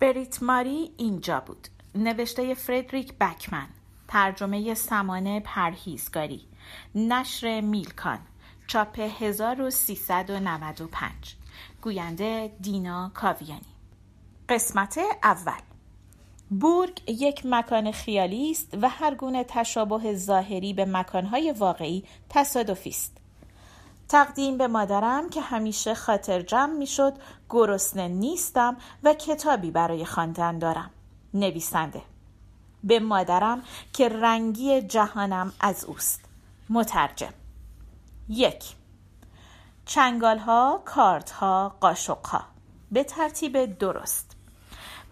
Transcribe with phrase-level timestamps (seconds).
[0.00, 1.68] بریت ماری اینجا بود.
[1.94, 3.68] نوشته فردریک بکمن.
[4.08, 6.40] ترجمه سمانه پرهیزگاری.
[6.94, 8.18] نشر میلکان.
[8.66, 11.12] چاپ 1395
[11.82, 13.74] گوینده دینا کاویانی.
[14.48, 15.60] قسمت اول.
[16.50, 23.16] بورگ یک مکان خیالی است و هر گونه تشابه ظاهری به مکانهای واقعی تصادفی است.
[24.08, 27.14] تقدیم به مادرم که همیشه خاطر جمع می‌شد
[27.50, 30.90] گرسنه نیستم و کتابی برای خواندن دارم.
[31.34, 32.02] نویسنده.
[32.84, 33.62] به مادرم
[33.92, 36.20] که رنگی جهانم از اوست.
[36.70, 37.32] مترجم.
[38.28, 38.64] یک.
[39.86, 42.44] چنگال ها، کارت ها، قاشق ها
[42.92, 44.36] به ترتیب درست.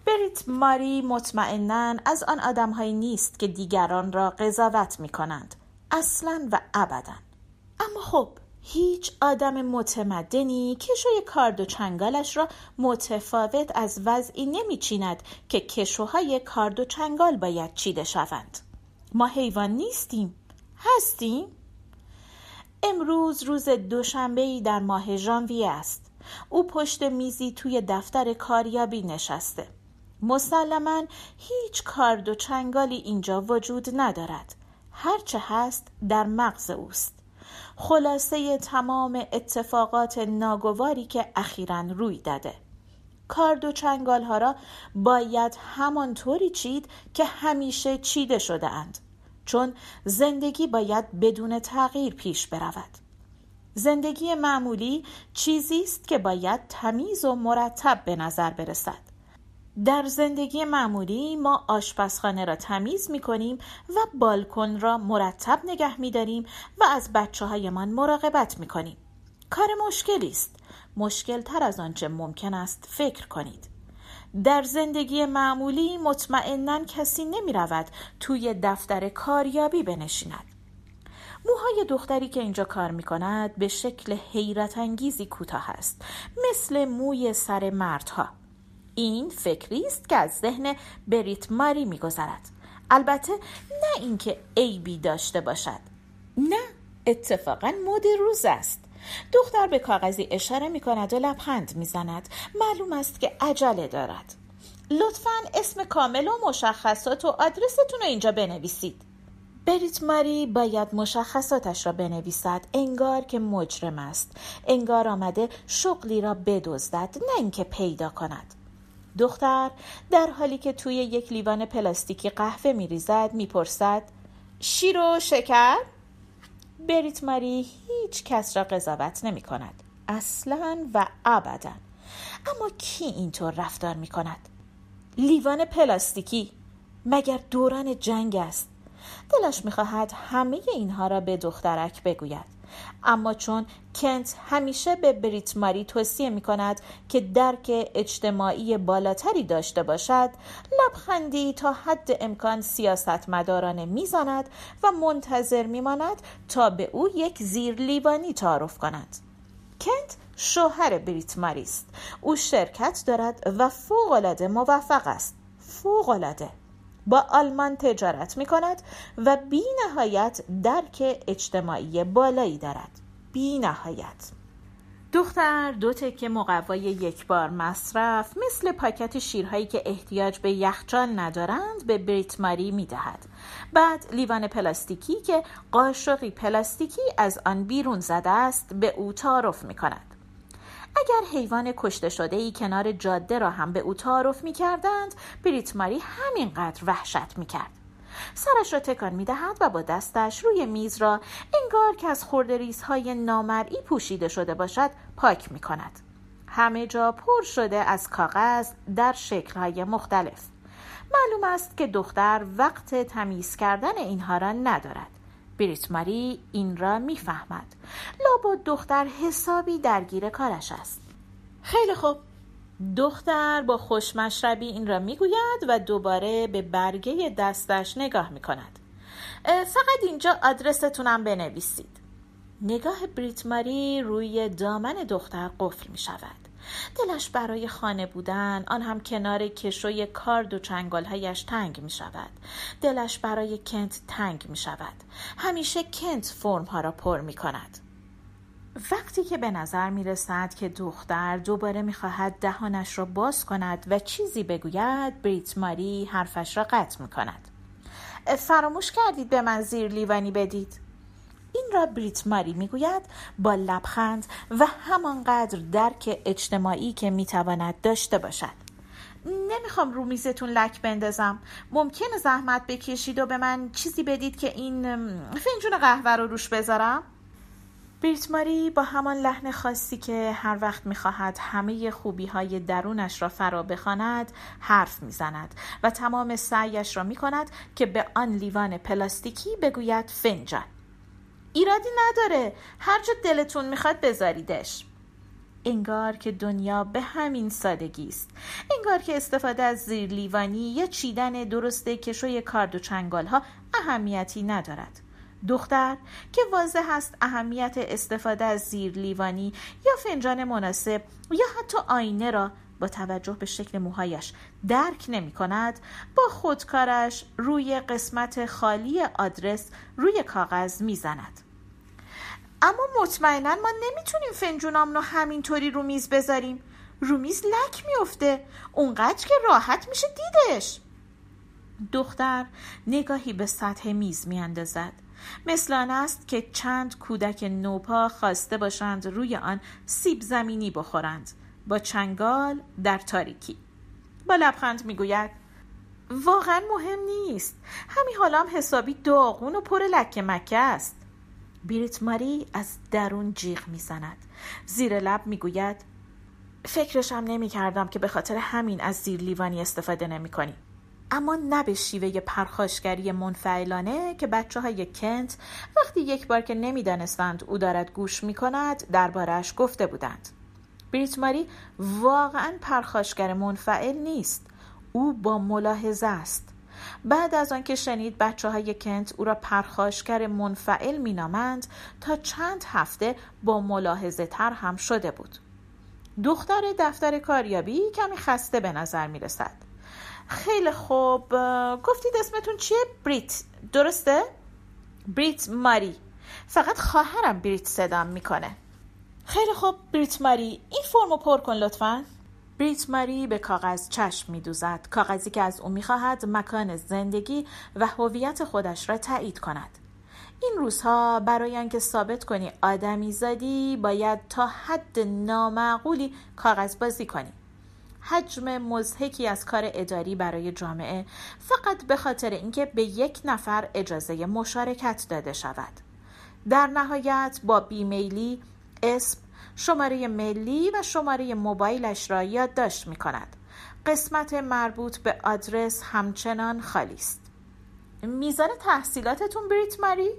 [0.05, 5.55] بریت ماری مطمئنا از آن آدمهایی نیست که دیگران را قضاوت می کنند
[5.91, 7.13] اصلا و ابدا.
[7.79, 8.29] اما خب
[8.69, 16.79] هیچ آدم متمدنی کشوی کارد و چنگالش را متفاوت از وضعی نمیچیند که کشوهای کارد
[16.79, 18.59] و چنگال باید چیده شوند.
[19.13, 20.35] ما حیوان نیستیم.
[20.77, 21.45] هستیم.
[22.83, 26.05] امروز روز دوشنبه در ماه ژانویه است.
[26.49, 29.67] او پشت میزی توی دفتر کاریابی نشسته.
[30.21, 31.03] مسلما
[31.37, 34.55] هیچ کارد و چنگالی اینجا وجود ندارد.
[34.91, 37.16] هرچه هست در مغز اوست.
[37.79, 42.53] خلاصه تمام اتفاقات ناگواری که اخیرا روی داده.
[43.27, 44.55] کارد و چنگال ها را
[44.95, 48.97] باید همانطوری چید که همیشه چیده شده اند
[49.45, 49.73] چون
[50.05, 52.97] زندگی باید بدون تغییر پیش برود.
[53.73, 59.06] زندگی معمولی چیزی است که باید تمیز و مرتب به نظر برسد.
[59.85, 63.57] در زندگی معمولی ما آشپزخانه را تمیز می کنیم
[63.89, 66.45] و بالکن را مرتب نگه می داریم
[66.77, 68.97] و از بچه هایمان مراقبت می کنیم.
[69.49, 70.55] کار مشکلی است.
[70.97, 73.69] مشکل تر از آنچه ممکن است فکر کنید.
[74.43, 77.85] در زندگی معمولی مطمئنا کسی نمی رود
[78.19, 80.45] توی دفتر کاریابی بنشیند.
[81.45, 86.01] موهای دختری که اینجا کار می کند به شکل حیرت انگیزی کوتاه است
[86.49, 88.29] مثل موی سر مردها
[88.97, 90.75] این فکری است که از ذهن
[91.07, 92.49] بریت ماری میگذرد
[92.91, 93.33] البته
[93.69, 95.79] نه اینکه عیبی داشته باشد
[96.37, 96.61] نه
[97.07, 98.79] اتفاقا مد روز است
[99.33, 102.29] دختر به کاغذی اشاره می کند و لبخند می زند.
[102.55, 104.35] معلوم است که عجله دارد.
[104.91, 109.01] لطفا اسم کامل و مشخصات و آدرستون رو اینجا بنویسید.
[109.65, 114.31] بریت ماری باید مشخصاتش را بنویسد انگار که مجرم است.
[114.67, 118.56] انگار آمده شغلی را بدزدد نه اینکه پیدا کند.
[119.19, 119.71] دختر
[120.11, 124.03] در حالی که توی یک لیوان پلاستیکی قهوه میریزد می‌پرسد
[124.59, 125.77] شیر و شکر؟
[126.87, 131.71] بریت ماری هیچ کس را قضاوت نمی کند اصلا و ابدا.
[132.55, 134.49] اما کی اینطور رفتار می کند
[135.17, 136.51] لیوان پلاستیکی
[137.05, 138.69] مگر دوران جنگ است؟
[139.31, 142.56] دلش می‌خواهد همه اینها را به دخترک بگوید.
[143.03, 149.83] اما چون کنت همیشه به بریت ماری توصیه می کند که درک اجتماعی بالاتری داشته
[149.83, 150.29] باشد
[150.79, 154.49] لبخندی تا حد امکان سیاست مدارانه می‌زند
[154.83, 159.17] و منتظر میماند تا به او یک زیر لیوانی تعارف کند.
[159.81, 161.89] کنت شوهر بریت ماری است.
[162.21, 165.35] او شرکت دارد و فوقالعاده موفق است.
[165.59, 166.49] فوقالعاده.
[167.07, 168.81] با آلمان تجارت می کند
[169.17, 172.91] و بی نهایت درک اجتماعی بالایی دارد
[173.33, 174.31] بی نهایت
[175.13, 181.87] دختر دو تکه مقوای یک بار مصرف مثل پاکت شیرهایی که احتیاج به یخچال ندارند
[181.87, 183.25] به بریت ماری می دهد.
[183.73, 189.75] بعد لیوان پلاستیکی که قاشقی پلاستیکی از آن بیرون زده است به او تعارف می
[189.75, 190.16] کند.
[190.97, 195.75] اگر حیوان کشته شده ای کنار جاده را هم به او تعارف می کردند بریت
[195.75, 197.71] ماری همینقدر وحشت می کرد.
[198.33, 201.21] سرش را تکان می دهد و با دستش روی میز را
[201.63, 205.99] انگار که از خورده های نامرئی پوشیده شده باشد پاک می کند.
[206.47, 209.15] همه جا پر شده از کاغذ در
[209.55, 210.47] های مختلف.
[211.13, 215.16] معلوم است که دختر وقت تمیز کردن اینها را ندارد.
[215.57, 217.75] بریت ماری این را می‌فهمد.
[218.25, 221.01] لابد دختر حسابی درگیر کارش است.
[221.61, 222.17] خیلی خوب.
[222.97, 228.79] دختر با خوشمشربی این را می‌گوید و دوباره به برگه دستش نگاه می‌کند.
[229.45, 231.97] فقط اینجا آدرستونم بنویسید.
[232.61, 236.46] نگاه بریت ماری روی دامن دختر قفل می شود
[236.95, 242.29] دلش برای خانه بودن آن هم کنار کشوی کارد و چنگالهایش تنگ می شود.
[242.81, 245.03] دلش برای کنت تنگ می شود.
[245.37, 247.77] همیشه کنت فرم ها را پر می کند.
[248.91, 253.85] وقتی که به نظر می رسد که دختر دوباره می خواهد دهانش را باز کند
[253.89, 257.47] و چیزی بگوید بریت ماری حرفش را قطع می کند.
[258.37, 260.86] فراموش کردید به من زیر لیوانی بدید.
[261.57, 263.01] این را بریت ماری می‌گوید
[263.39, 264.25] با لبخند
[264.59, 268.67] و همانقدر درک اجتماعی که می‌تواند داشته باشد.
[269.25, 271.39] نمی‌خوام رو میزتون لک بندازم.
[271.71, 274.83] ممکن زحمت بکشید و به من چیزی بدید که این
[275.31, 277.03] فنجون قهوه رو روش بذارم؟
[278.01, 283.29] بریت ماری با همان لحن خاصی که هر وقت می‌خواهد همه خوبی های درونش را
[283.29, 290.09] فرا بخواند حرف می‌زند و تمام سعیش را می‌کند که به آن لیوان پلاستیکی بگوید
[290.09, 290.63] فنجان.
[291.53, 292.53] ایرادی نداره.
[292.79, 294.85] هر جا دلتون می‌خواد بذاریدش.
[295.65, 298.29] انگار که دنیا به همین سادگی است.
[298.77, 303.41] انگار که استفاده از زیر لیوانی یا چیدن درسته کشوی کارد و چنگال ها
[303.73, 305.01] اهمیتی ندارد.
[305.47, 305.97] دختر
[306.33, 309.53] که واضح است اهمیت استفاده از زیر لیوانی
[309.85, 311.01] یا فنجان مناسب
[311.31, 314.33] یا حتی آینه را با توجه به شکل موهایش
[314.67, 315.79] درک نمی کند
[316.15, 321.41] با خودکارش روی قسمت خالی آدرس روی کاغذ می زند.
[322.61, 326.63] اما مطمئنا ما نمی‌تونیم فنجونام رو همینطوری رو میز بذاریم.
[327.01, 330.79] رو میز لک میفته اونقدر که راحت میشه دیدش.
[331.91, 332.45] دختر
[332.87, 334.93] نگاهی به سطح میز میاندازد.
[335.45, 341.31] مثل آن است که چند کودک نوپا خواسته باشند روی آن سیب زمینی بخورند.
[341.67, 343.57] با چنگال در تاریکی
[344.27, 345.31] با لبخند می‌گوید
[346.09, 347.55] واقعا مهم نیست
[347.89, 350.95] همین حالا هم حسابی داغون و پر لکه مکه است
[351.63, 354.17] بیریت ماری از درون جیغ می‌زند
[354.65, 355.75] زیر لب می‌گوید
[356.65, 360.53] فکرشم نمی کردم که به خاطر همین از زیر لیوانی استفاده نمی کنی.
[361.11, 365.37] اما نه به شیوه پرخاشگری منفعلانه که بچه های کنت
[365.77, 368.83] وقتی یک بار که نمی‌دانستند او دارد گوش می کند
[369.57, 370.29] گفته بودند.
[370.91, 371.47] بریت ماری
[371.79, 374.45] واقعا پرخاشگر منفعل نیست.
[374.91, 376.49] او با ملاحظه است.
[377.05, 381.67] بعد از آنکه شنید بچه های کنت او را پرخاشگر منفعل مینامند
[382.01, 385.37] تا چند هفته با ملاحظه تر هم شده بود.
[386.23, 389.51] دختر دفتر کاریابی کمی خسته به نظر می رسد.
[390.27, 391.35] خیلی خوب
[391.83, 393.43] گفتید اسمتون چیه؟ بریت
[393.73, 394.23] درسته؟
[395.07, 395.95] بریت ماری
[396.47, 398.55] فقط خواهرم بریت صدام می‌کنه
[399.29, 400.61] خیلی خوب بریت ماری.
[400.69, 402.03] این فرمو پر کن لطفا.
[402.59, 404.87] بریت ماری به کاغذ چشم میدوزد.
[404.89, 407.45] کاغذی که از او می‌خواهد مکان زندگی
[407.75, 409.69] و هویت خودش را تایید کند.
[410.43, 417.33] این روزها برای آنکه ثابت کنی آدمی زادی باید تا حد نامعقولی کاغذ بازی کنی.
[418.01, 421.05] حجم مزهکی از کار اداری برای جامعه
[421.39, 425.73] فقط به خاطر اینکه به یک نفر اجازه مشارکت داده شود.
[426.49, 428.41] در نهایت با بیمیلی
[428.83, 429.19] اسم
[429.55, 433.35] شماره ملی و شماره موبایلش را یادداشت می کند.
[433.85, 437.21] قسمت مربوط به آدرس همچنان خالی است.
[438.03, 440.09] میزان تحصیلاتتون بریت ماری؟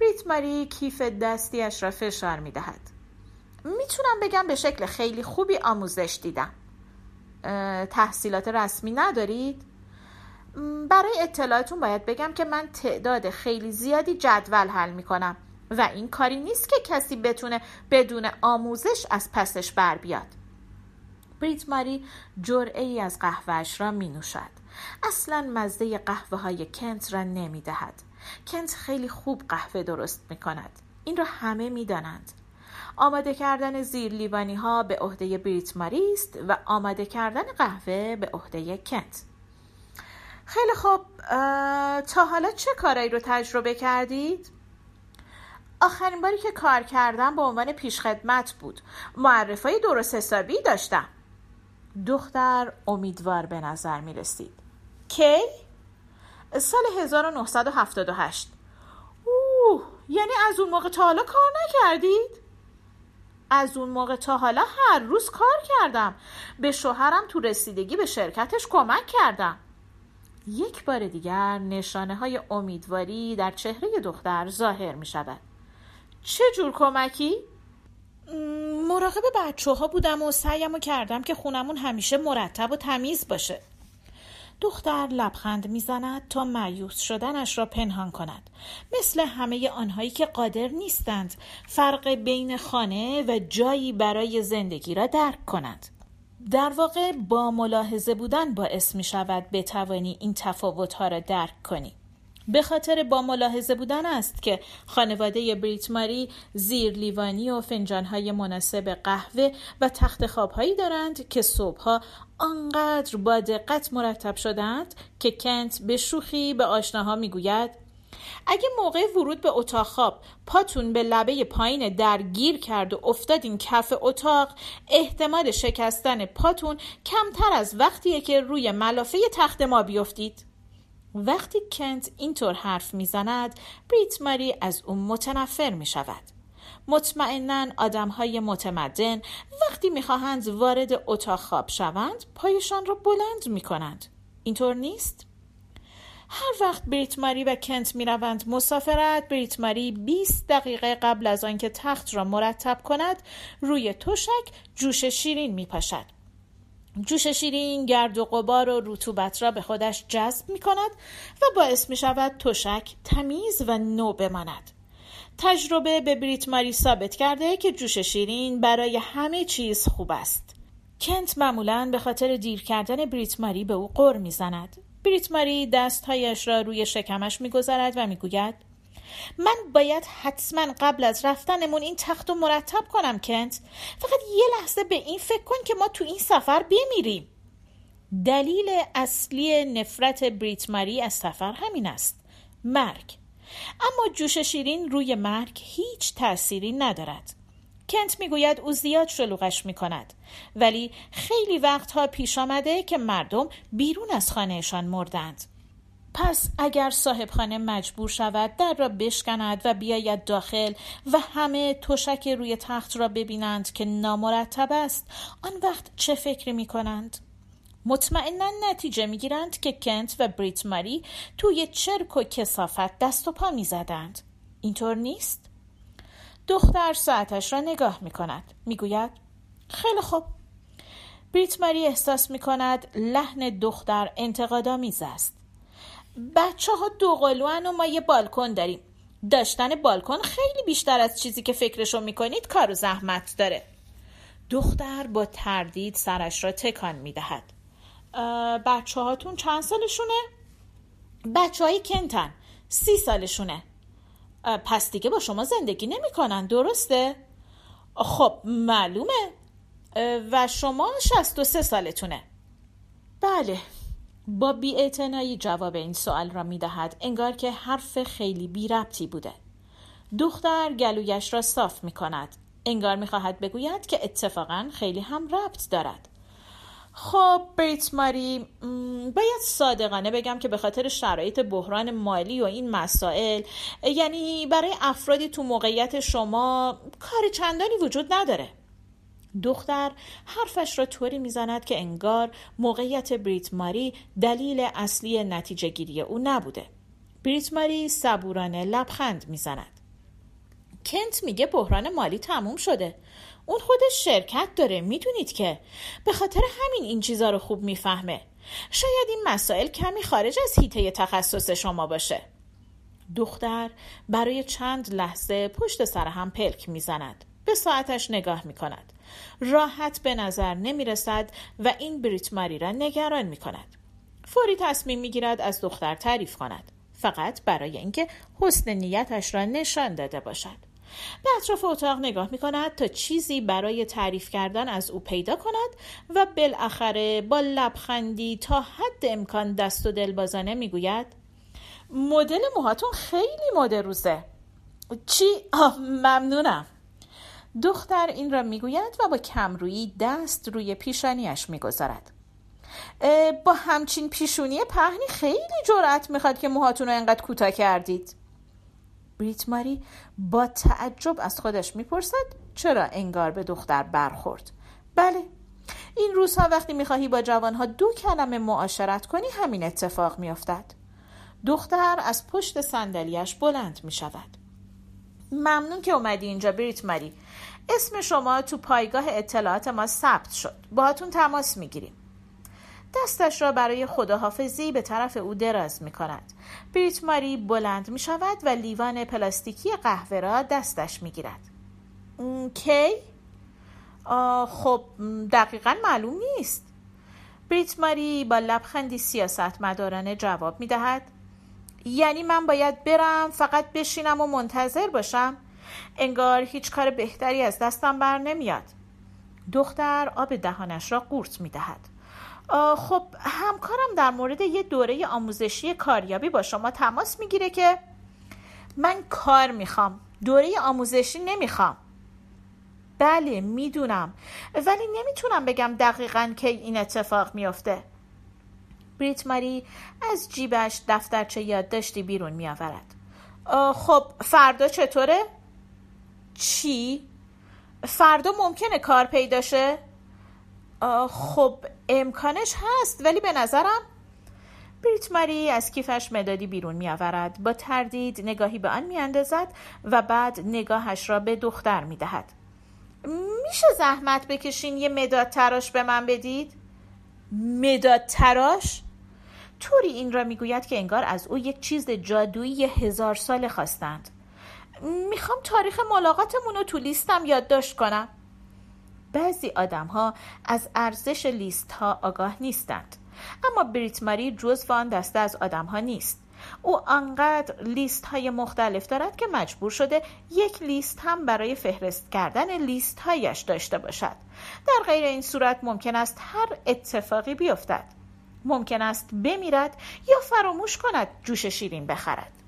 [0.00, 2.80] بریت ماری کیف دستیش را فشار می دهد.
[3.64, 6.50] می‌تونم بگم به شکل خیلی خوبی آموزش دیدم.
[7.90, 9.62] تحصیلات رسمی ندارید؟
[10.88, 15.36] برای اطلاعتون باید بگم که من تعداد خیلی زیادی جدول حل می کنم
[15.78, 17.60] و این کاری نیست که کسی بتونه
[17.90, 20.26] بدون آموزش از پسش بر بیاد.
[21.40, 22.04] بریت ماری
[22.40, 24.62] جرعه ای از قهوهش را می نوشد.
[25.02, 27.94] اصلا مزه قهوه های کنت را نمی دهد.
[28.46, 30.70] کنت خیلی خوب قهوه درست می کند.
[31.04, 32.32] این را همه می دانند.
[32.96, 38.30] آماده کردن زیر لیوانی ها به عهده بریت ماری است و آماده کردن قهوه به
[38.32, 39.22] عهده کنت.
[40.44, 41.00] خیلی خوب.
[42.00, 44.61] تا حالا چه کارایی رو تجربه کردید؟
[45.82, 48.80] آخرین باری که کار کردم به عنوان پیشخدمت بود.
[49.16, 51.08] معرفای درست حسابی داشتم.
[52.06, 54.52] دختر امیدوار به نظر می رسید.
[55.08, 55.38] کی؟
[56.58, 58.52] سال 1978
[59.24, 62.42] اوه یعنی از اون موقع تا حالا کار نکردید؟
[63.50, 66.14] از اون موقع تا حالا هر روز کار کردم.
[66.58, 69.58] به شوهرم تو رسیدگی به شرکتش کمک کردم.
[70.46, 75.40] یک بار دیگر نشانه های امیدواری در چهره دختر ظاهر می شود
[76.24, 77.34] چه جور کمکی؟
[78.88, 83.60] مراقب بچه ها بودم و سعیم کردم که خونمون همیشه مرتب و تمیز باشه.
[84.60, 88.50] دختر لبخند می‌زند تا معیوس شدنش را پنهان کند.
[88.98, 91.34] مثل همه آنهایی که قادر نیستند
[91.68, 95.86] فرق بین خانه و جایی برای زندگی را درک کنند.
[96.50, 101.94] در واقع با ملاحظه بودن باعث می شود بتوانی این تفاوت ها را درک کنی.
[102.48, 108.88] به خاطر با ملاحظه بودن است که خانواده بریت ماری زیر لیوانی و فنجانهای مناسب
[108.88, 112.00] قهوه و تخت خوابهایی دارند که صبحها
[112.38, 117.70] آنقدر با دقت مرتب شدند که کنت به شوخی به آشناها می‌گوید
[118.46, 123.58] اگه موقع ورود به اتاق خواب پاتون به لبه پایین در گیر کرد و افتادین
[123.58, 124.48] کف اتاق
[124.90, 130.51] احتمال شکستن پاتون کمتر از وقتیه که روی ملافه تخت ما بیفتید.
[131.14, 136.22] وقتی کنت اینطور حرف می‌زند بریت ماری از او متنفر می شود.
[136.88, 139.22] مطمئنا آدم های متمدن
[139.62, 144.06] وقتی می‌خواهند وارد اتاق خواب شوند پایشان را بلند می کنند.
[144.42, 145.26] اینطور نیست؟
[146.28, 151.44] هر وقت بریت ماری و کنت می روند مسافرت بریت ماری 20 دقیقه قبل از
[151.44, 153.22] آنکه تخت را مرتب کند
[153.60, 156.04] روی تشک جوش شیرین می پاشد.
[157.00, 160.90] جوش شیرین گرد و قبار و رطوبت را به خودش جذب می کند
[161.42, 164.70] و باعث می شود تشک تمیز و نو بماند.
[165.38, 170.54] تجربه به بریت ماری ثابت کرده که جوش شیرین برای همه چیز خوب است.
[171.00, 174.76] کنت معمولا به خاطر دیر کردن بریت ماری به او قر می‌زند.
[175.04, 178.54] بریت ماری دستهایش را روی شکمش می‌گذارد و می‌گوید
[179.38, 183.60] من باید حتما قبل از رفتنمون این تخت رو مرتب کنم کنت.
[183.98, 187.28] فقط یه لحظه به این فکر کن که ما تو این سفر بمیریم.
[188.24, 192.20] دلیل اصلی نفرت بریت ماری از سفر همین است.
[192.64, 193.16] مرگ.
[193.80, 197.34] اما جوش شیرین روی مرگ هیچ تأثیری ندارد.
[197.88, 200.12] کنت می‌گوید او زیاد شلوغش می‌کند.
[200.56, 205.44] ولی خیلی وقتها پیش آمده که مردم بیرون از خانهشان مردند.
[206.14, 210.72] پس اگر صاحب خانه مجبور شود در را بشکند و بیاید داخل
[211.12, 215.06] و همه تشک روی تخت را ببینند که نامرتب است
[215.42, 217.18] آن وقت چه فکری می کنند؟
[217.86, 221.02] مطمئنا نتیجه می گیرند که کنت و بریت ماری
[221.38, 224.20] توی چرک و کسافت دست و پا می زدند.
[224.60, 225.44] اینطور نیست؟
[226.48, 228.54] دختر ساعتش را نگاه می کند.
[228.66, 229.10] می گوید
[229.68, 230.24] خیلی خوب.
[231.32, 235.41] بریت ماری احساس می کند لحن دختر انتقادآمیز است.
[236.36, 238.80] بچه ها دو قلوان و ما یه بالکن داریم.
[239.30, 243.62] داشتن بالکن خیلی بیشتر از چیزی که فکرشو می‌کنید کار و زحمت داره.
[244.50, 247.42] دختر با تردید سرش را تکان می‌دهد.
[248.66, 250.20] بچه هاتون چند سالشونه؟
[251.34, 252.34] بچه های کنتن
[252.68, 253.62] سی سالشونه.
[254.64, 257.16] پس دیگه با شما زندگی نمی‌کنن درسته؟
[257.94, 259.30] خب معلومه.
[260.32, 262.22] و شما شست و سه سالتونه.
[263.20, 263.58] بله.
[264.28, 269.32] با بیاعتنایی جواب این سوال را می دهد انگار که حرف خیلی بی ربطی بوده.
[270.18, 272.28] دختر گلویش را صاف می کند
[272.66, 276.08] انگار می خواهد بگوید که اتفاقا خیلی هم ربط دارد.
[276.92, 278.46] خب بریت ماری
[279.14, 283.42] باید صادقانه بگم که به خاطر شرایط بحران مالی و این مسائل
[283.82, 288.48] یعنی برای افرادی تو موقعیت شما کار چندانی وجود نداره.
[289.42, 289.92] دختر
[290.24, 296.66] حرفش را طوری می‌زند که انگار موقعیت بریت ماری دلیل اصلی نتیجه گیری او نبوده.
[297.24, 299.80] بریت ماری صبورانه لبخند می‌زند.
[300.86, 302.94] کنت میگه بحران مالی تموم شده.
[303.46, 305.60] اون خودش شرکت داره می‌دونید که
[306.04, 308.20] به خاطر همین این چیزا رو خوب می‌فهمه.
[308.70, 312.22] شاید این مسائل کمی خارج از حیطه تخصص شما باشه.
[313.16, 313.70] دختر
[314.08, 317.24] برای چند لحظه پشت سر هم پلک می‌زند.
[317.44, 318.92] به ساعتش نگاه می کند.
[319.40, 323.76] راحت به نظر نمی رسد و این بریت ماری را نگران می کند.
[324.24, 326.72] فوری تصمیم می گیرد از دختر تعریف کند.
[326.92, 328.08] فقط برای اینکه
[328.40, 330.72] حسن نیتش را نشان داده باشد.
[331.24, 335.70] به اطراف اتاق نگاه می کند تا چیزی برای تعریف کردن از او پیدا کند
[336.14, 341.06] و بالاخره با لبخندی تا حد امکان دست و دلبازانه می گوید
[341.90, 344.24] مدل موهاتون خیلی مد روزه
[345.06, 345.24] چی؟
[345.78, 346.66] ممنونم
[347.62, 352.10] دختر این را می‌گوید و با کمرویی دست روی پیشانیش می‌گذارد.
[353.44, 358.14] با همچین پیشونی پهنی خیلی جرأت می‌خواد که موهاتون رو انقدر کوتاه کردید.
[359.18, 359.82] بریت ماری
[360.18, 364.50] با تعجب از خودش می‌پرسد چرا انگار به دختر برخورد.
[364.94, 365.22] بله
[365.96, 370.64] این روزها وقتی می‌خواهی با جوانها دو کلمه معاشرت کنی همین اتفاق میافتد.
[371.46, 374.36] دختر از پشت صندلیاش بلند می‌شود.
[375.32, 377.12] ممنون که اومدی اینجا بریت ماری.
[377.68, 381.92] اسم شما تو پایگاه اطلاعات ما ثبت شد باهاتون تماس می‌گیریم
[382.94, 386.32] دستش را برای خداحافظی به طرف او دراز می کند.
[386.74, 391.40] بریت ماری بلند می شود و لیوان پلاستیکی قهوه را دستش می گیرد.
[392.54, 392.88] کی؟
[394.46, 394.84] خب
[395.32, 396.66] دقیقا معلوم نیست.
[397.48, 401.02] بریت ماری با لبخندی سیاست مدارانه جواب می دهد.
[401.84, 405.36] یعنی من باید برم فقط بشینم و منتظر باشم
[405.96, 408.62] انگار هیچ کار بهتری از دستم بر نمیاد.
[409.52, 411.88] دختر آب دهانش را قورت می دهد
[412.76, 417.78] خب همکارم در مورد یه دوره آموزشی کاریابی با شما تماس می‌گیره که
[418.76, 421.76] من کار می‌خوام دوره آموزشی نمی‌خوام.
[422.98, 424.14] بله می‌دونم
[424.54, 427.82] ولی نمی‌تونم بگم دقیقا کی این اتفاق میافته.
[428.98, 429.66] بریت ماری
[430.12, 432.94] از جیبش دفترچه یادداشتی بیرون میآورد.
[433.74, 435.22] خب فردا چطوره؟
[436.34, 437.08] چی؟
[437.84, 439.78] فردا ممکنه کار پیدا شه؟
[441.10, 441.58] خب
[441.88, 443.80] امکانش هست ولی به نظرم
[444.84, 447.42] بریت ماری از کیفش مدادی بیرون می آورد.
[447.42, 449.48] با تردید نگاهی به آن می اندازد
[449.84, 452.32] و بعد نگاهش را به دختر می دهد.
[453.48, 456.52] میشه زحمت بکشین یه مداد تراش به من بدید؟
[457.62, 458.82] مداد تراش؟
[459.60, 464.08] طوری این را می‌گوید که انگار از او یک چیز جادویی هزار ساله خواستند
[464.82, 468.08] می‌خوام تاریخ ملاقاتمون رو تو لیستم یادداشت کنم.
[469.12, 472.96] بعضی آدم ها از ارزش لیست ها آگاه نیستند.
[473.44, 476.22] اما بریت ماری جز آن دسته از آدم ها نیست.
[476.62, 482.58] او انقدر لیست های مختلف دارد که مجبور شده یک لیست هم برای فهرست کردن
[482.58, 484.16] لیست هایش داشته باشد.
[484.66, 487.84] در غیر این صورت ممکن است هر اتفاقی بیفتد.
[488.44, 489.76] ممکن است بمیرد
[490.08, 492.41] یا فراموش کند جوش شیرین بخرد.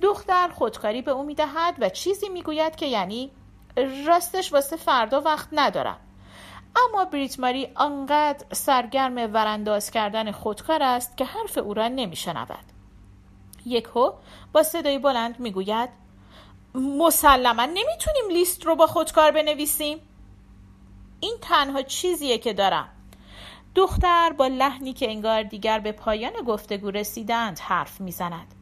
[0.00, 3.30] دختر خودکاری به او می‌دهد و چیزی می‌گوید که یعنی
[4.06, 5.96] راستش واسه فردا وقت ندارم.
[6.76, 12.64] اما بریت ماری آنقدر سرگرم ورانداز کردن خودکار است که حرف او را نمیشنود.
[13.66, 14.10] یکو
[14.52, 15.90] با صدای بلند می‌گوید
[16.74, 19.98] مسلما نمی‌تونیم لیست رو با خودکار بنویسیم.
[21.20, 22.88] این تنها چیزیه که دارم.
[23.74, 28.54] دختر با لحنی که انگار دیگر به پایان گفتگو رسیدند حرف می‌زند.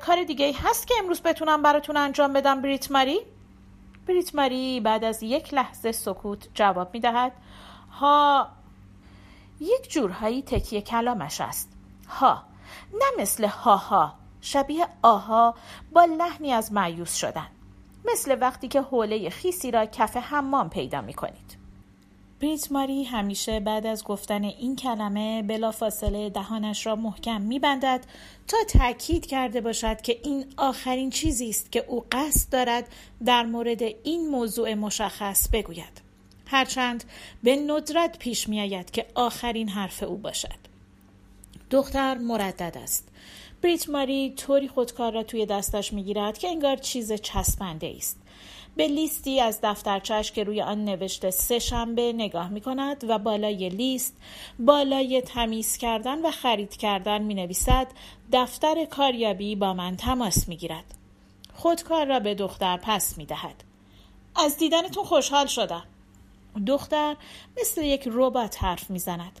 [0.00, 3.20] کار دیگه هست که امروز بتونم براتون انجام بدم بریت ماری؟
[4.06, 7.32] بریت ماری بعد از یک لحظه سکوت جواب می‌دهد.
[7.92, 8.48] ها
[9.60, 11.72] یک جورهایی تکیه کلامش است.
[12.08, 12.42] ها
[12.94, 15.54] نه مثل هاها شبیه آها
[15.92, 17.48] با لحنی از معیوس شدن.
[18.12, 21.65] مثل وقتی که حوله خیسی را کف حمام پیدا می کنید
[22.40, 28.04] بریت ماری همیشه بعد از گفتن این کلمه بلافاصله دهانش را محکم میبندد
[28.48, 32.88] تا تاکید کرده باشد که این آخرین چیزی است که او قصد دارد
[33.24, 36.00] در مورد این موضوع مشخص بگوید.
[36.46, 37.04] هرچند
[37.42, 40.66] به ندرت پیش میآید که آخرین حرف او باشد.
[41.70, 43.08] دختر مردد است.
[43.62, 48.18] بریت ماری طوری خودکار را توی دستش می‌گیرد که انگار چیز چسبنده است.
[48.76, 53.68] به لیستی از دفترچش که روی آن نوشته سه شنبه نگاه می کند و بالای
[53.68, 54.16] لیست
[54.58, 57.86] بالای تمیز کردن و خرید کردن می نویسد
[58.32, 60.94] دفتر کاریابی با من تماس می گیرد.
[61.54, 63.64] خودکار را به دختر پس می دهد.
[64.36, 65.84] از دیدنتون خوشحال شدم.
[66.66, 67.16] دختر
[67.60, 69.40] مثل یک ربات حرف می زند.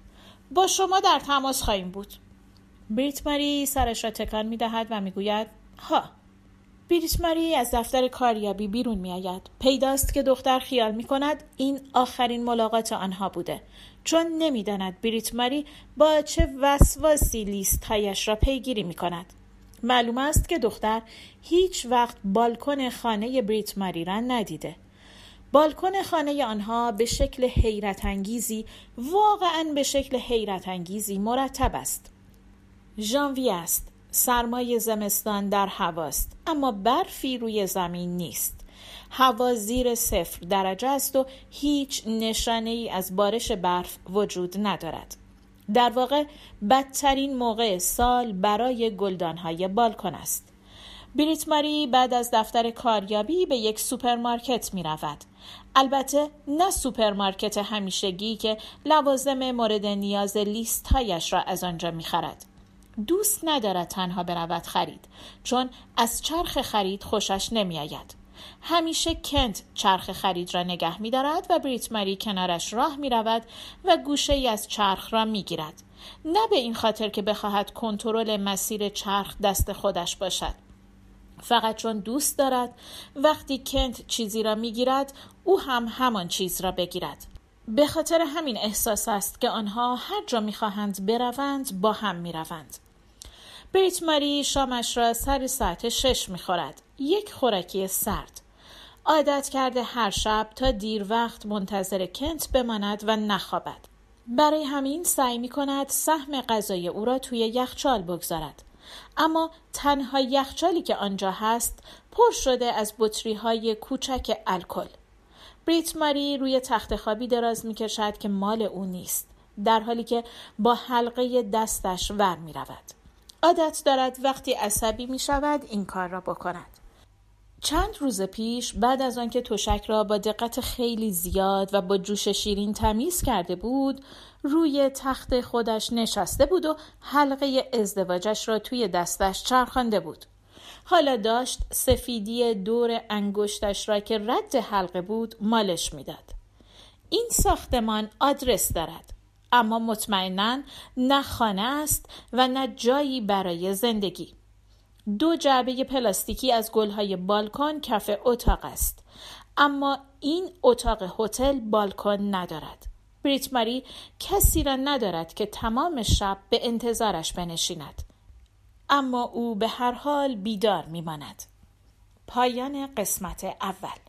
[0.50, 2.14] با شما در تماس خواهیم بود.
[2.90, 5.46] بریت ماری سرش را تکان می دهد و می گوید
[5.78, 6.15] ها
[6.90, 9.42] بریت ماری از دفتر کاریابی بیرون می آید.
[9.60, 13.62] پیداست که دختر خیال می کند این آخرین ملاقات آنها بوده
[14.04, 19.26] چون نمی‌داند بریت ماری با چه وسواسی لیست هایش را پیگیری می کند.
[19.82, 21.02] معلوم است که دختر
[21.42, 24.76] هیچ وقت بالکن خانه بریت ماری را ندیده.
[25.52, 28.64] بالکن خانه آنها به شکل حیرت انگیزی
[28.98, 32.12] واقعا به شکل حیرت انگیزی مرتب است.
[32.98, 33.95] ژانویه است.
[34.16, 38.60] سرمای زمستان در هواست اما برفی روی زمین نیست
[39.10, 45.16] هوا زیر صفر درجه است و هیچ نشانه ای از بارش برف وجود ندارد
[45.74, 46.24] در واقع
[46.70, 50.52] بدترین موقع سال برای گلدانهای بالکن است
[51.16, 55.18] بریت ماری بعد از دفتر کاریابی به یک سوپرمارکت می رود.
[55.74, 62.44] البته نه سوپرمارکت همیشگی که لوازم مورد نیاز لیست هایش را از آنجا می خرد.
[63.06, 65.08] دوست ندارد تنها برود خرید
[65.44, 68.26] چون از چرخ خرید خوشش نمیآید
[68.60, 73.42] همیشه کنت چرخ خرید را نگه می دارد و بریت ماری کنارش راه می رود
[73.84, 75.82] و گوشه ای از چرخ را می گیرد.
[76.24, 80.54] نه به این خاطر که بخواهد کنترل مسیر چرخ دست خودش باشد.
[81.42, 82.74] فقط چون دوست دارد
[83.16, 85.12] وقتی کنت چیزی را می گیرد
[85.44, 87.26] او هم همان چیز را بگیرد.
[87.68, 92.32] به خاطر همین احساس است که آنها هر جا می خواهند بروند با هم می
[92.32, 92.78] روند.
[93.72, 96.82] بریت ماری شامش را سر ساعت شش می‌خورد.
[96.98, 98.40] یک خوراکی سرد.
[99.04, 103.78] عادت کرده هر شب تا دیر وقت منتظر کنت بماند و نخوابد.
[104.26, 108.62] برای همین سعی می کند سهم غذای او را توی یخچال بگذارد.
[109.16, 111.78] اما تنها یخچالی که آنجا هست
[112.12, 114.88] پر شده از بطری های کوچک الکل.
[115.66, 119.28] بریت ماری روی تخت خوابی دراز می کشد که مال او نیست
[119.64, 120.24] در حالی که
[120.58, 122.95] با حلقه دستش ور می رود.
[123.46, 126.66] عادت دارد وقتی عصبی می شود این کار را بکند.
[127.60, 132.28] چند روز پیش بعد از آنکه تشک را با دقت خیلی زیاد و با جوش
[132.28, 134.04] شیرین تمیز کرده بود
[134.42, 140.24] روی تخت خودش نشسته بود و حلقه ازدواجش را توی دستش چرخانده بود.
[140.84, 146.30] حالا داشت سفیدی دور انگشتش را که رد حلقه بود مالش می‌داد.
[147.10, 149.15] این ساختمان آدرس دارد.
[149.52, 150.62] اما مطمئنا
[150.96, 154.34] نه خانه است و نه جایی برای زندگی.
[155.18, 159.04] دو جعبه پلاستیکی از گلهای بالکن کف اتاق است.
[159.56, 162.86] اما این اتاق هتل بالکن ندارد.
[163.22, 163.84] بریت ماری
[164.20, 168.02] کسی را ندارد که تمام شب به انتظارش بنشیند.
[168.88, 171.42] اما او به هر حال بیدار میماند.
[172.26, 174.05] پایان قسمت اول.